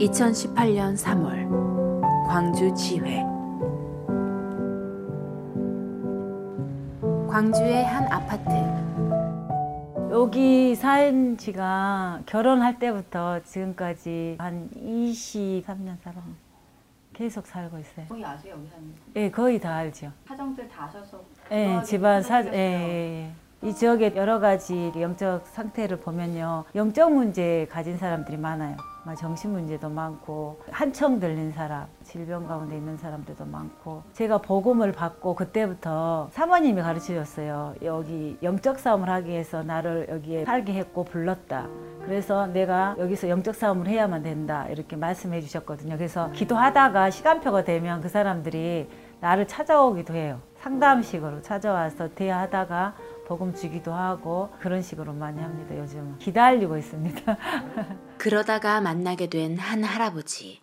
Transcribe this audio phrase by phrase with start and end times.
[0.00, 1.46] 2018년 3월
[2.26, 3.22] 광주 지회
[7.28, 8.48] 광주의 한 아파트
[10.10, 16.16] 여기 산 지가 결혼할 때부터 지금까지 한 23년 살아.
[17.12, 18.06] 계속 살고 있어요.
[18.08, 20.10] 거의 아세요 여기 사는 예, 거의 다 알죠.
[20.26, 21.22] 사정들 다 하셔서
[21.52, 23.30] 예, 집안 사, 예, 예,
[23.62, 23.68] 예.
[23.68, 26.64] 이 지역의 여러 가지 영적 상태를 보면요.
[26.74, 28.76] 영적 문제 가진 사람들이 많아요.
[29.04, 34.02] 막 정신 문제도 많고, 한청 들린 사람, 질병 가운데 있는 사람들도 많고.
[34.12, 37.74] 제가 복음을 받고 그때부터 사모님이 가르쳐 줬어요.
[37.82, 41.66] 여기 영적 싸움을 하기 위해서 나를 여기에 살게 했고 불렀다.
[42.04, 44.66] 그래서 내가 여기서 영적 싸움을 해야만 된다.
[44.68, 45.96] 이렇게 말씀해 주셨거든요.
[45.96, 48.88] 그래서 기도하다가 시간표가 되면 그 사람들이
[49.20, 50.40] 나를 찾아오기도 해요.
[50.56, 52.94] 상담식으로 찾아와서 대화하다가
[53.26, 55.76] 복음 주기도 하고 그런 식으로 많이 합니다.
[55.76, 57.36] 요즘은 기다리고 있습니다.
[58.20, 60.60] 그러다가 만나게 된 한 할아버지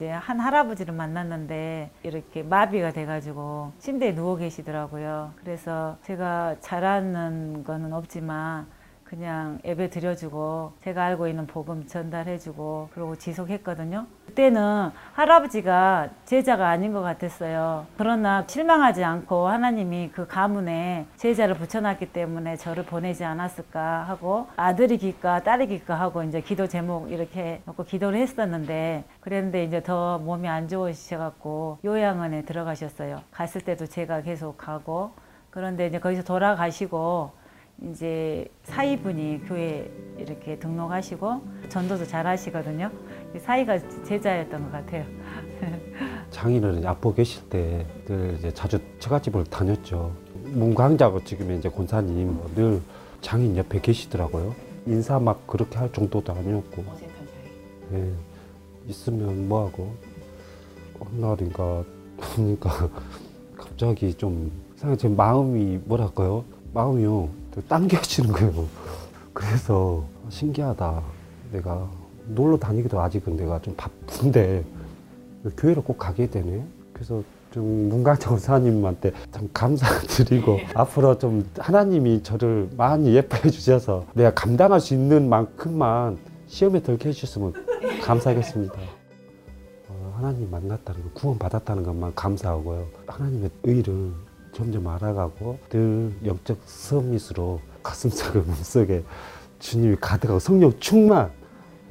[0.00, 5.32] 한 할아버지를 만났는데 이렇게 마비가 돼가지고 침대에 누워 계시더라고요.
[5.36, 8.68] 그래서 제가 잘하는 거는 없지만
[9.08, 14.06] 그냥 예배 드려주고 제가 알고 있는 복음 전달해주고 그러고 지속했거든요.
[14.26, 17.86] 그때는 할아버지가 제자가 아닌 것 같았어요.
[17.96, 25.44] 그러나 실망하지 않고 하나님이 그 가문에 제자를 붙여놨기 때문에 저를 보내지 않았을까 하고 아들이 길까
[25.44, 30.66] 딸이 길까 하고 이제 기도 제목 이렇게 놓고 기도를 했었는데 그랬는데 이제 더 몸이 안
[30.66, 33.22] 좋으셔갖고 요양원에 들어가셨어요.
[33.30, 35.12] 갔을 때도 제가 계속 가고
[35.50, 37.45] 그런데 이제 거기서 돌아가시고
[37.82, 42.90] 이제 사이분이 교회 이렇게 등록하시고 전도도 잘 하시거든요.
[43.38, 45.04] 사이가 제자였던 것 같아요.
[46.30, 50.12] 장인어른이 아파 계실 때 늘 이제 자주 처갓집을 다녔죠.
[50.44, 52.80] 문광자고 지금 이제 권사님 늘
[53.20, 54.54] 장인 옆에 계시더라고요.
[54.86, 56.84] 인사 막 그렇게 할 정도도 아니었고
[57.92, 58.12] 예,
[58.86, 59.92] 있으면 뭐하고
[61.00, 61.84] 어느 날인가
[62.16, 62.88] 보니까
[63.58, 66.44] 갑자기 좀 이상하게 제 마음이 뭐랄까요?
[66.72, 67.28] 마음이요
[67.68, 68.66] 당겨지는 거예요.
[69.32, 71.02] 그래서 신기하다.
[71.52, 71.88] 내가
[72.28, 74.64] 놀러 다니기도 아직은 내가 좀 바쁜데
[75.56, 76.64] 교회를 꼭 가게 되네.
[76.92, 84.80] 그래서 좀 문광정 원사님한테 참 감사드리고 앞으로 좀 하나님이 저를 많이 예뻐해 주셔서 내가 감당할
[84.80, 86.18] 수 있는 만큼만
[86.48, 87.52] 시험에 들게 해주셨으면
[88.02, 88.74] 감사하겠습니다.
[89.88, 92.86] 어, 하나님 만났다는 거, 구원 받았다는 것만 감사하고요.
[93.06, 94.12] 하나님의 의를
[94.56, 99.04] 점점 알아가고 늘 영적 서밋으로 가슴속에 몸속에
[99.58, 101.30] 주님이 가득하고 성령 충만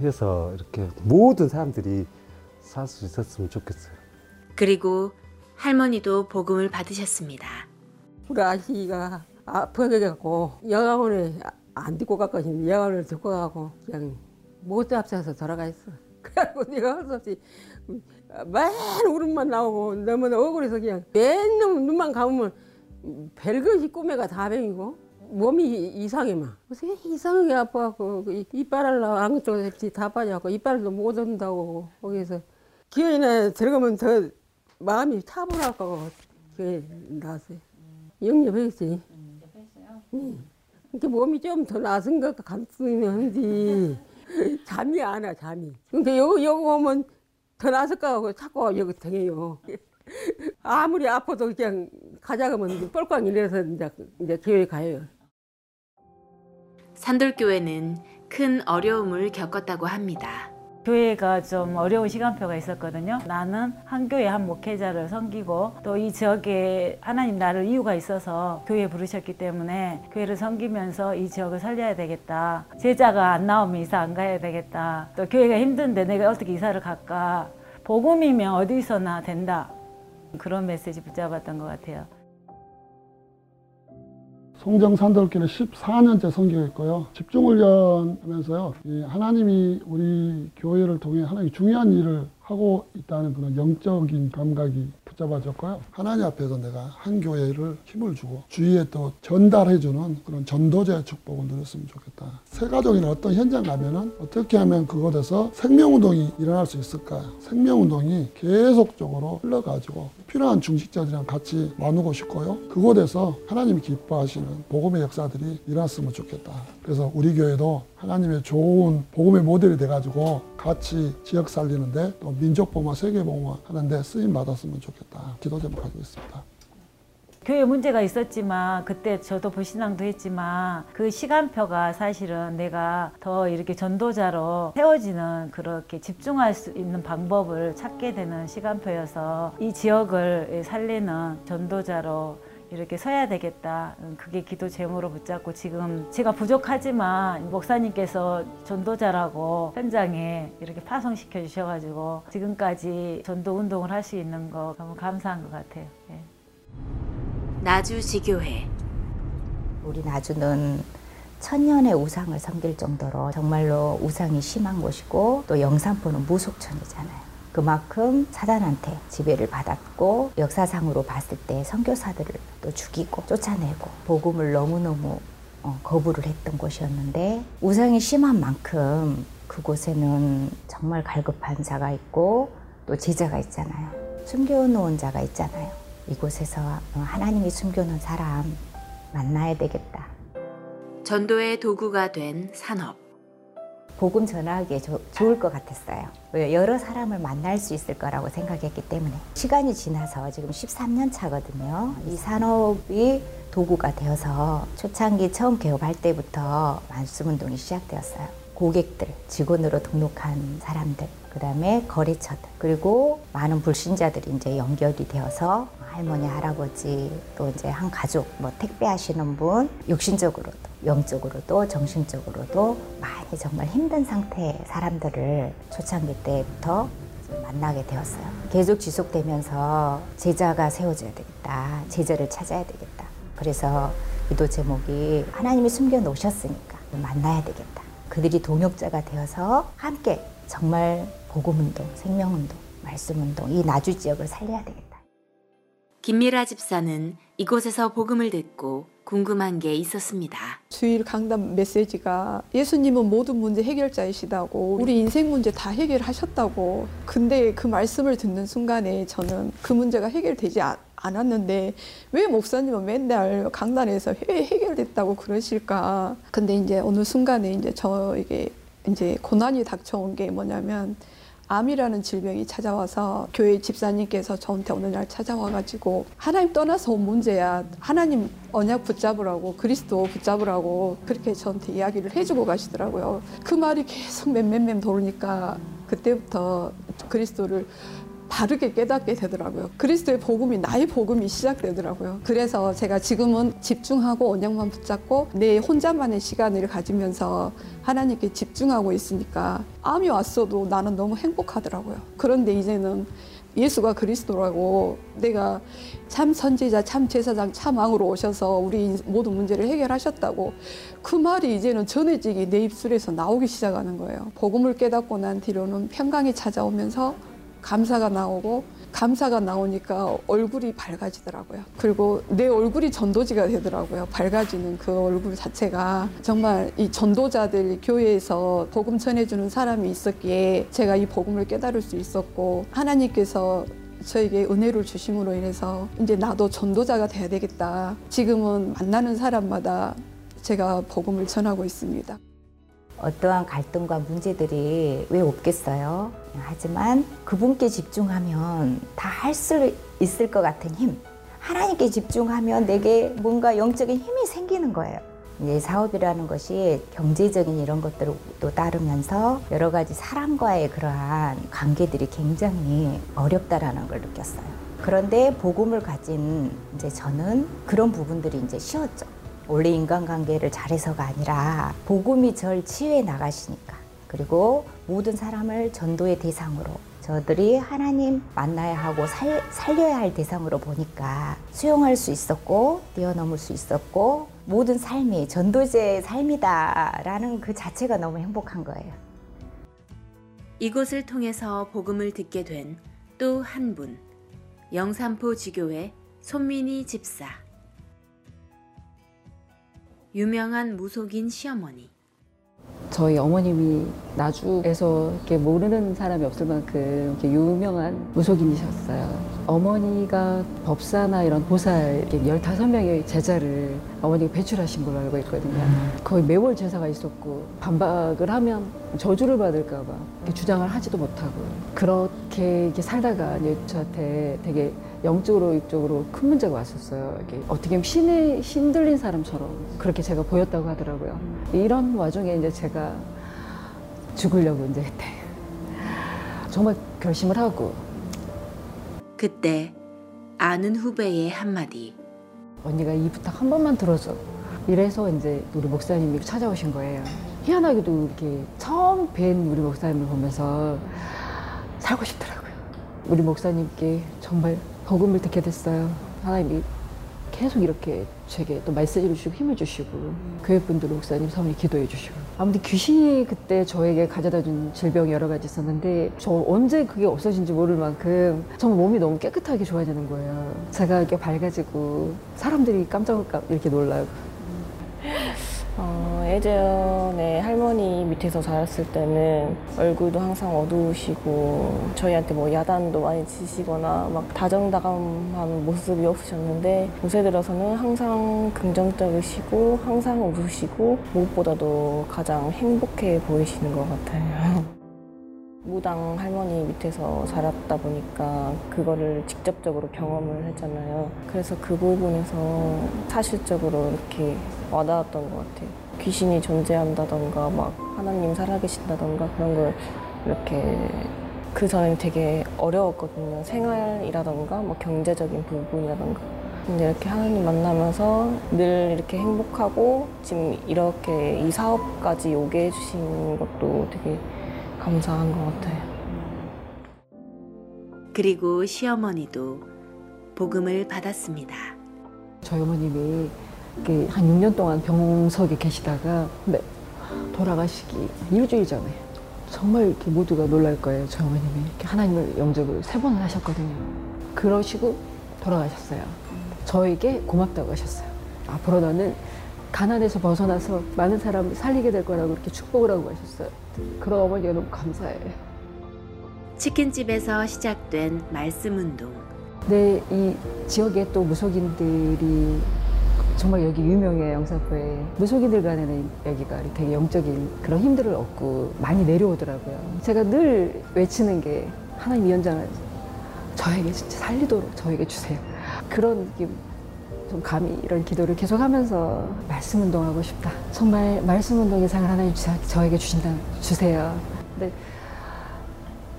[0.01, 2.07] 해서 이렇게 모든 사람들이
[2.61, 3.93] 살 수 있었으면 좋겠어요.
[4.55, 5.11] 그리고
[5.57, 7.47] 할머니도 복음을 받으셨습니다.
[8.27, 11.37] 우리 아저씨가 아파져갖고 영화원에
[11.75, 12.67] 안 듣고 갔거든요.
[12.67, 14.17] 영화원을 듣고 가고 그냥
[14.61, 15.91] 못 잡혀서 돌아가 있어.
[16.23, 17.39] 그래갖고 내가 할 수 없이
[18.43, 18.71] 맨
[19.07, 22.51] 울음만 나오고 너무나 억울해서 그냥 맨날 눈만 감으면
[23.35, 24.97] 별것이 꿈에가 다 병이고
[25.29, 26.57] 몸이 이상해 막.
[26.67, 32.41] 그래서 이상하게 아파갖고 그 이빨을 안쪽에 다 빠져갖고 이빨도 못 얻는다고 거기서
[32.89, 34.29] 기어이나 들어가면 더
[34.79, 35.99] 마음이 차분하고
[36.55, 37.57] 그게 나왔어요.
[38.21, 39.01] 영접했지.
[40.13, 40.39] 응.
[40.91, 43.97] 이렇게 몸이 좀 더 나선 것 같은지
[44.65, 45.73] 잠이 안 와, 잠이.
[45.91, 47.03] 근데 여기, 여기 오면
[47.57, 49.59] 더 나을까 하고 자꾸 여기 댕해요.
[50.61, 51.89] 아무리 아파도 그냥
[52.21, 53.89] 가자 그러면 뻘꽝 일어서 이제,
[54.19, 55.05] 이제 교회 가요.
[56.93, 57.97] 산돌교회는
[58.29, 60.54] 큰 어려움을 겪었다고 합니다.
[60.85, 63.17] 교회가 좀 어려운 시간표가 있었거든요.
[63.25, 69.37] 나는 한 교회 한 목회자를 섬기고 또 이 지역에 하나님 나를 이유가 있어서 교회 부르셨기
[69.37, 72.65] 때문에 교회를 섬기면서 이 지역을 살려야 되겠다.
[72.79, 75.09] 제자가 안 나오면 이사 안 가야 되겠다.
[75.15, 77.49] 또 교회가 힘든데 내가 어떻게 이사를 갈까.
[77.83, 79.69] 복음이면 어디서나 된다.
[80.37, 82.05] 그런 메시지 붙잡았던 것 같아요.
[84.59, 87.07] 송정산돌교는 14년째 선교했고요.
[87.13, 88.73] 집중훈련 하면서요.
[88.85, 95.81] 이 하나님이 우리 교회를 통해 하나님 중요한 일을 하고 있다는 그런 영적인 감각이 붙잡아졌고요.
[95.89, 102.41] 하나님 앞에서 내가 한 교회를 힘을 주고 주위에 또 전달해주는 그런 전도자의 축복을 누렸으면 좋겠다.
[102.45, 107.23] 세가족이나 어떤 현장 가면은 어떻게 하면 그곳에서 생명운동이 일어날 수 있을까?
[107.39, 112.59] 생명운동이 계속적으로 흘러가지고 필요한 중식자들이랑 같이 나누고 싶고요.
[112.69, 116.51] 그곳에서 하나님이 기뻐하시는 복음의 역사들이 일어났으면 좋겠다.
[116.83, 123.23] 그래서 우리 교회도 하나님의 좋은 복음의 모델이 돼가지고 같이 지역 살리는데 또 민족 복음화, 세계
[123.23, 125.37] 복음화 하는데 쓰임 받았으면 좋겠다.
[125.39, 126.43] 기도 제목 가지고 있습니다.
[127.45, 135.51] 교회 문제가 있었지만 그때 저도 불신앙도 했지만 그 시간표가 사실은 내가 더 이렇게 전도자로 세워지는
[135.51, 142.39] 그렇게 집중할 수 있는 방법을 찾게 되는 시간표여서 이 지역을 살리는 전도자로
[142.71, 143.95] 이렇게 서야 되겠다.
[143.99, 153.21] 음, 그게 기도 제목으로 붙잡고 지금 제가 부족하지만 목사님께서 전도자라고 현장에 이렇게 파송시켜 주셔가지고 지금까지
[153.25, 155.85] 전도 운동을 할 수 있는 거 너무 감사한 것 같아요.
[156.11, 156.19] 예.
[157.63, 158.67] 나주 지교회
[159.83, 160.79] 우리 나주는
[161.39, 167.24] 천년의 우상을 섬길 정도로 정말로 우상이 심한 곳이고 또 영산포는 무속촌이잖아요.
[167.55, 175.21] 그만큼 사단한테 지배를 받았고 역사상으로 봤을 때 선교사들을 또 죽이고 쫓아내고 복음을 너무너무
[175.63, 182.51] 어, 거부를 했던 곳이었는데 우상이 심한 만큼 그곳에는 정말 갈급한 자가 있고
[182.87, 183.89] 또 제자가 있잖아요.
[184.25, 185.71] 숨겨놓은 자가 있잖아요.
[186.09, 188.53] 이곳에서 어, 하나님이 숨겨놓은 사람
[189.13, 190.07] 만나야 되겠다.
[191.05, 193.04] 전도의 도구가 된 산업
[193.97, 196.07] 복음 전하기에 조- 좋을 것 같았어요.
[196.33, 196.53] 왜?
[196.53, 199.13] 여러 사람을 만날 수 있을 거라고 생각했기 때문에.
[199.35, 201.95] 시간이 지나서 지금 13년 차거든요.
[202.07, 208.27] 이 산업이 도구가 되어서 초창기 처음 개업할 때부터 말씀 운동이 시작되었어요.
[208.53, 217.11] 고객들, 직원으로 등록한 사람들, 그 다음에 거래처들, 그리고 많은 불신자들이 이제 연결이 되어서 할머니, 할아버지,
[217.37, 224.61] 또 이제 한 가족, 뭐 택배 하시는 분, 육신적으로도, 영적으로도, 정신적으로도 많이 정말 힘든 상태의
[224.65, 226.87] 사람들을 초창기 때부터
[227.43, 228.23] 만나게 되었어요.
[228.49, 231.81] 계속 지속되면서 제자가 세워져야 되겠다.
[231.89, 233.07] 제자를 찾아야 되겠다.
[233.35, 233.91] 그래서
[234.29, 237.83] 기도 제목이 하나님이 숨겨 놓으셨으니까 만나야 되겠다.
[238.07, 241.05] 그들이 동역자가 되어서 함께 정말
[241.35, 245.01] 복음운동, 생명운동, 말씀운동, 이 나주 지역을 살려야 되겠다.
[246.01, 250.39] 김미라 집사는 이곳에서 복음을 듣고 궁금한 게 있었습니다.
[250.69, 258.15] 주일 강단 메시지가 예수님은 모든 문제 해결자이시다고 우리 인생 문제 다 해결하셨다고 근데 그 말씀을
[258.15, 261.73] 듣는 순간에 저는 그 문제가 해결되지 않, 않았는데
[262.13, 268.49] 왜 목사님은 맨날 강단에서 왜 해결됐다고 그러실까 근데 이제 어느 순간에 이제 저에게
[268.87, 270.95] 이제 고난이 닥쳐온 게 뭐냐면
[271.47, 277.63] 암이라는 질병이 찾아와서 교회 집사님께서 저한테 어느 날 찾아와가지고 하나님 떠나서 온 문제야.
[277.79, 283.21] 하나님 언약 붙잡으라고 그리스도 붙잡으라고 그렇게 저한테 이야기를 해주고 가시더라고요.
[283.43, 285.57] 그 말이 계속 맴맴맴 도르니까
[285.87, 286.71] 그때부터
[287.09, 287.67] 그리스도를
[288.29, 289.69] 바르게 깨닫게 되더라고요.
[289.77, 292.21] 그리스도의 복음이 나의 복음이 시작되더라고요.
[292.23, 297.51] 그래서 제가 지금은 집중하고 언약만 붙잡고 내 혼자만의 시간을 가지면서
[297.81, 301.97] 하나님께 집중하고 있으니까 암이 왔어도 나는 너무 행복하더라고요.
[302.17, 303.05] 그런데 이제는
[303.57, 305.61] 예수가 그리스도라고 내가
[306.09, 310.53] 참 선지자, 참 제사장, 참 왕으로 오셔서 우리 모든 문제를 해결하셨다고
[311.01, 314.31] 그 말이 이제는 전해지기 내 입술에서 나오기 시작하는 거예요.
[314.35, 317.15] 복음을 깨닫고 난 뒤로는 평강이 찾아오면서
[317.65, 321.63] 감사가 나오고 감사가 나오니까 얼굴이 밝아지더라고요.
[321.77, 324.05] 그리고 내 얼굴이 전도지가 되더라고요.
[324.11, 331.45] 밝아지는 그 얼굴 자체가 정말 이 전도자들 교회에서 복음 전해주는 사람이 있었기에 제가 이 복음을
[331.45, 333.65] 깨달을 수 있었고 하나님께서
[334.05, 337.95] 저에게 은혜를 주심으로 인해서 이제 나도 전도자가 돼야 되겠다.
[338.09, 339.95] 지금은 만나는 사람마다
[340.43, 342.19] 제가 복음을 전하고 있습니다.
[342.99, 346.11] 어떠한 갈등과 문제들이 왜 없겠어요?
[346.39, 350.97] 하지만 그분께 집중하면 다 할 수 있을 것 같은 힘.
[351.39, 354.99] 하나님께 집중하면 내게 뭔가 영적인 힘이 생기는 거예요.
[355.41, 364.01] 이제 사업이라는 것이 경제적인 이런 것들도 따르면서 여러 가지 사람과의 그러한 관계들이 굉장히 어렵다라는 걸
[364.01, 364.43] 느꼈어요.
[364.81, 369.05] 그런데 복음을 가진 이제 저는 그런 부분들이 이제 쉬웠죠.
[369.47, 373.75] 원래 인간관계를 잘해서가 아니라 복음이 절 치유해 나가시니까
[374.07, 376.65] 그리고 모든 사람을 전도의 대상으로
[377.01, 384.29] 저들이 하나님 만나야 하고 살, 살려야 할 대상으로 보니까 수용할 수 있었고 뛰어넘을 수 있었고
[384.45, 388.93] 모든 삶이 전도제의 삶이다라는 그 자체가 너무 행복한 거예요.
[390.59, 392.77] 이곳을 통해서 복음을 듣게 된
[393.17, 393.97] 또 한 분.
[394.73, 397.27] 영산포 지교회 손민희 집사.
[400.15, 401.89] 유명한 무속인 시어머니.
[402.89, 409.35] 저희 어머님이 나주에서 이렇게 모르는 사람이 없을 만큼 유명한 무속인이셨어요.
[409.45, 415.61] 어머니가 법사나 이런 보살 이렇게 15명의 제자를 어머니가 배출하신 걸로 알고 있거든요.
[416.01, 418.63] 거의 매월 제사가 있었고 반박을 하면
[418.97, 419.93] 저주를 받을까 봐
[420.33, 421.33] 주장을 하지도 못하고
[421.73, 424.71] 그렇게 살다가 저한테 되게
[425.03, 427.19] 영적으로 이쪽으로 큰 문제가 왔었어요.
[427.27, 431.19] 이게 어떻게 보면 신에 신들린 사람처럼 그렇게 제가 보였다고 하더라고요.
[431.53, 432.95] 이런 와중에 이제 제가
[434.15, 435.05] 죽으려고 이제 그때
[436.49, 437.73] 정말 결심을 하고
[439.17, 439.73] 그때
[440.37, 441.93] 아는 후배의 한마디.
[442.63, 444.15] 언니가 이 부탁 한 번만 들어줘.
[444.67, 447.03] 이래서 이제 우리 목사님이 찾아오신 거예요.
[447.43, 450.77] 희한하게도 이렇게 처음 뵌 우리 목사님을 보면서
[451.79, 452.51] 살고 싶더라고요.
[453.07, 455.89] 우리 목사님께 정말 복음을 듣게 됐어요.
[456.23, 456.61] 하나님이
[457.31, 459.89] 계속 이렇게 제게 또 메시지를 주시고 힘을 주시고
[460.43, 465.45] 교회 분들 목사님 사모님 기도해 주시고 아무튼 귀신이 그때 저에게 가져다 준 질병이 여러 가지
[465.45, 470.55] 있었는데 저 언제 그게 없어진지 모를 만큼 정말 몸이 너무 깨끗하게 좋아지는 거예요.
[470.71, 474.07] 제가 이렇게 밝아지고 사람들이 깜짝 이렇게 놀라고
[475.77, 484.33] 어, 예전에 할머니 밑에서 자랐을 때는 얼굴도 항상 어두우시고 저희한테 뭐 야단도 많이 치시거나 막
[484.33, 494.65] 다정다감한 모습이 없으셨는데 요새 들어서는 항상 긍정적이시고 항상 웃으시고 무엇보다도 가장 행복해 보이시는 것 같아요.
[495.63, 501.09] 무당 할머니 밑에서 자랐다 보니까 그거를 직접적으로 경험을 했잖아요.
[501.27, 504.35] 그래서 그 부분에서 사실적으로 이렇게
[504.69, 505.84] 와닿았던 것 같아요.
[505.99, 509.73] 귀신이 존재한다던가 막 하나님 살아계신다던가 그런 걸
[510.25, 510.89] 이렇게
[511.53, 513.43] 그 전에 되게 어려웠거든요.
[513.43, 516.21] 생활이라던가 뭐 경제적인 부분이라던가.
[516.65, 524.17] 근데 이렇게 하나님 만나면서 늘 이렇게 행복하고 지금 이렇게 이 사업까지 오게 해주신 것도 되게
[524.79, 525.95] 감사한 것 같아요.
[528.13, 529.61] 그리고 시어머니도
[530.35, 531.55] 복음을 받았습니다.
[532.41, 533.29] 저희 어머님이
[533.83, 536.59] 한 6년 동안 병석에 계시다가 네,
[537.33, 538.83] 돌아가시기 일주일 전에
[539.49, 541.07] 정말 이렇게 모두가 놀랄 거예요.
[541.07, 543.75] 저희 어머님이 이렇게 하나님을 영접을 세 번을 하셨거든요.
[544.33, 544.95] 그러시고
[545.43, 546.01] 돌아가셨어요.
[546.65, 548.07] 저에게 고맙다고 하셨어요.
[548.47, 549.13] 앞으로 너는
[549.71, 553.49] 가난에서 벗어나서 많은 사람을 살리게 될 거라고 이렇게 축복을 하고 하셨어요.
[553.99, 555.19] 그런 어머니가 너무 감사해요.
[556.57, 559.11] 치킨집에서 시작된 말씀 운동.
[559.67, 560.33] 네, 이
[560.67, 562.59] 지역에 또 무속인들이
[563.37, 564.97] 정말 여기 유명해요, 영사포에.
[565.17, 569.77] 무속인들 간에는 여기가 되게 영적인 그런 힘들을 얻고 많이 내려오더라고요.
[570.01, 572.67] 제가 늘 외치는 게 하나님 이 연장을
[573.55, 575.37] 저에게 진짜 살리도록 저에게 주세요.
[575.89, 580.51] 그런 게좀 감히 이런 기도를 계속 하면서 말씀 운동하고 싶다.
[580.71, 584.17] 정말 말씀 운동의 상을 하나님 저- 저에게 주신다, 주세요.
[584.57, 584.71] 근데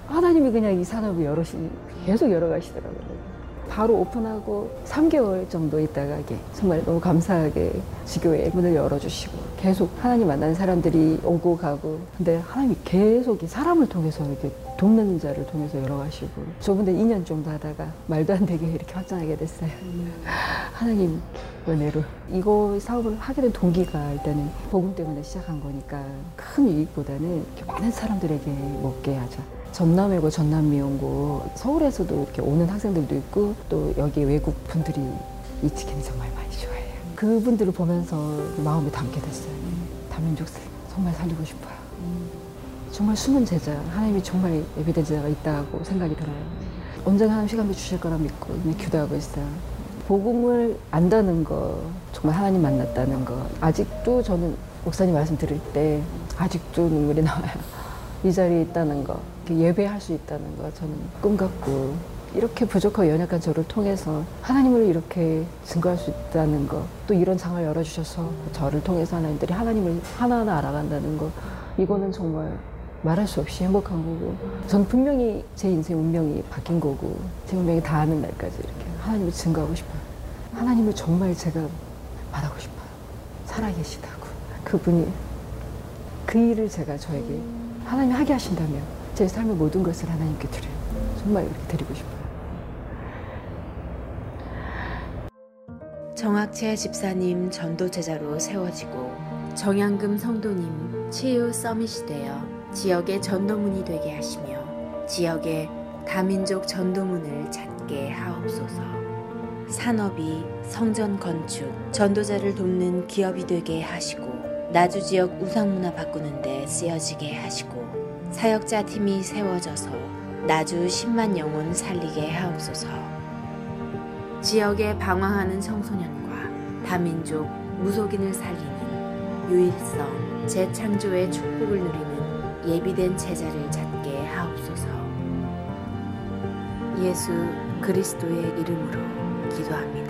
[0.07, 1.57] 하나님이 그냥 이 산업을 열으시,
[2.05, 3.36] 계속 열어가시더라고요.
[3.77, 6.17] 바로 오픈하고 3개월 정도 있다가
[6.55, 7.73] 정말 너무 감사하게
[8.07, 14.25] 지교회 문을 열어주시고 계속 하나님 만나는 사람들이 오고 가고 근데 하나님이 계속 이 사람을 통해서
[14.25, 19.69] 이렇게 돕는 자를 통해서 열어가시고 저번에 2년 정도 하다가 말도 안 되게 이렇게 확장하게 됐어요.
[20.73, 21.21] 하나님
[21.69, 22.03] 은혜로
[22.33, 26.03] 이거 사업을 하게 된 동기가 일단은 복음 때문에 시작한 거니까
[26.35, 28.51] 큰 이익보다는 많은 사람들에게
[28.83, 29.43] 먹게 하자.
[29.77, 34.99] 전남외고 전남미용고 서울에서도 이렇게 오는 학생들도 있고 또 여기 외국 분들이
[35.63, 36.95] 이 치킨이 정말 많이 좋아해요.
[37.15, 38.17] 그분들을 보면서
[38.65, 39.53] 마음이 담게 됐어요.
[40.11, 40.47] 다민족
[40.91, 41.75] 정말 살리고 싶어요.
[42.91, 46.37] 정말 숨은 제자, 하나님이 정말 예비된 제자가 있다고 생각이 들어요.
[47.05, 49.47] 언젠가 하나님 시간을 주실 거라 믿고 기도하고 있어요.
[50.09, 53.47] 복음을 안다는 거, 정말 하나님 만났다는 거.
[53.61, 54.57] 아직도 저는
[54.87, 56.01] 목사님 말씀 들을 때
[56.39, 57.86] 아직도 눈물이 나와요.
[58.25, 59.21] 이 자리에 있다는 거,
[59.51, 61.95] 예배할 수 있다는 거 저는 꿈 같고
[62.35, 68.31] 이렇게 부족하고 연약한 저를 통해서 하나님을 이렇게 증거할 수 있다는 거, 또 이런 장을 열어주셔서
[68.53, 71.31] 저를 통해서 하나님들이 하나님을 하나하나 알아간다는 거,
[71.79, 72.59] 이거는 정말
[73.03, 74.35] 말할 수 없이 행복한 거고,
[74.67, 80.01] 전 분명히 제 인생 운명이 바뀐 거고, 제 운명이 닿는 날까지 이렇게 하나님을 증거하고 싶어요.
[80.55, 81.61] 하나님을 정말 제가
[82.33, 82.87] 말하고 싶어요.
[83.47, 84.27] 살아계시다고.
[84.65, 85.07] 그분이
[86.27, 87.41] 그 일을 제가 저에게
[87.87, 88.83] 하나님이 하게 하신다면
[89.15, 90.73] 제 삶의 모든 것을 하나님께 드려요.
[91.19, 92.17] 정말 이렇게 드리고 싶어요.
[96.17, 99.15] 정학채 집사님 전도 제자로 세워지고
[99.55, 102.43] 정양금 성도님 치유 서밋이 되어
[102.75, 105.69] 지역의 전도문이 되게 하시며 지역의
[106.07, 108.83] 다민족 전도문을 찾게 하옵소서.
[109.69, 114.36] 산업이 성전 건축, 전도자를 돕는 기업이 되게 하시고
[114.73, 117.87] 나주 지역 우상문화 바꾸는데 쓰여지게 하시고
[118.33, 119.91] 사역자 팀이 세워져서
[120.47, 122.89] 나주 10만 영혼 살리게 하옵소서.
[124.43, 127.47] 지역에 방황하는 청소년과 다민족
[127.79, 134.87] 무속인을 살리는 유일성 재창조의 축복을 누리는 예비된 제자를 찾게 하옵소서.
[137.03, 137.31] 예수
[137.81, 140.06] 그리스도의 이름으로 기도합니다.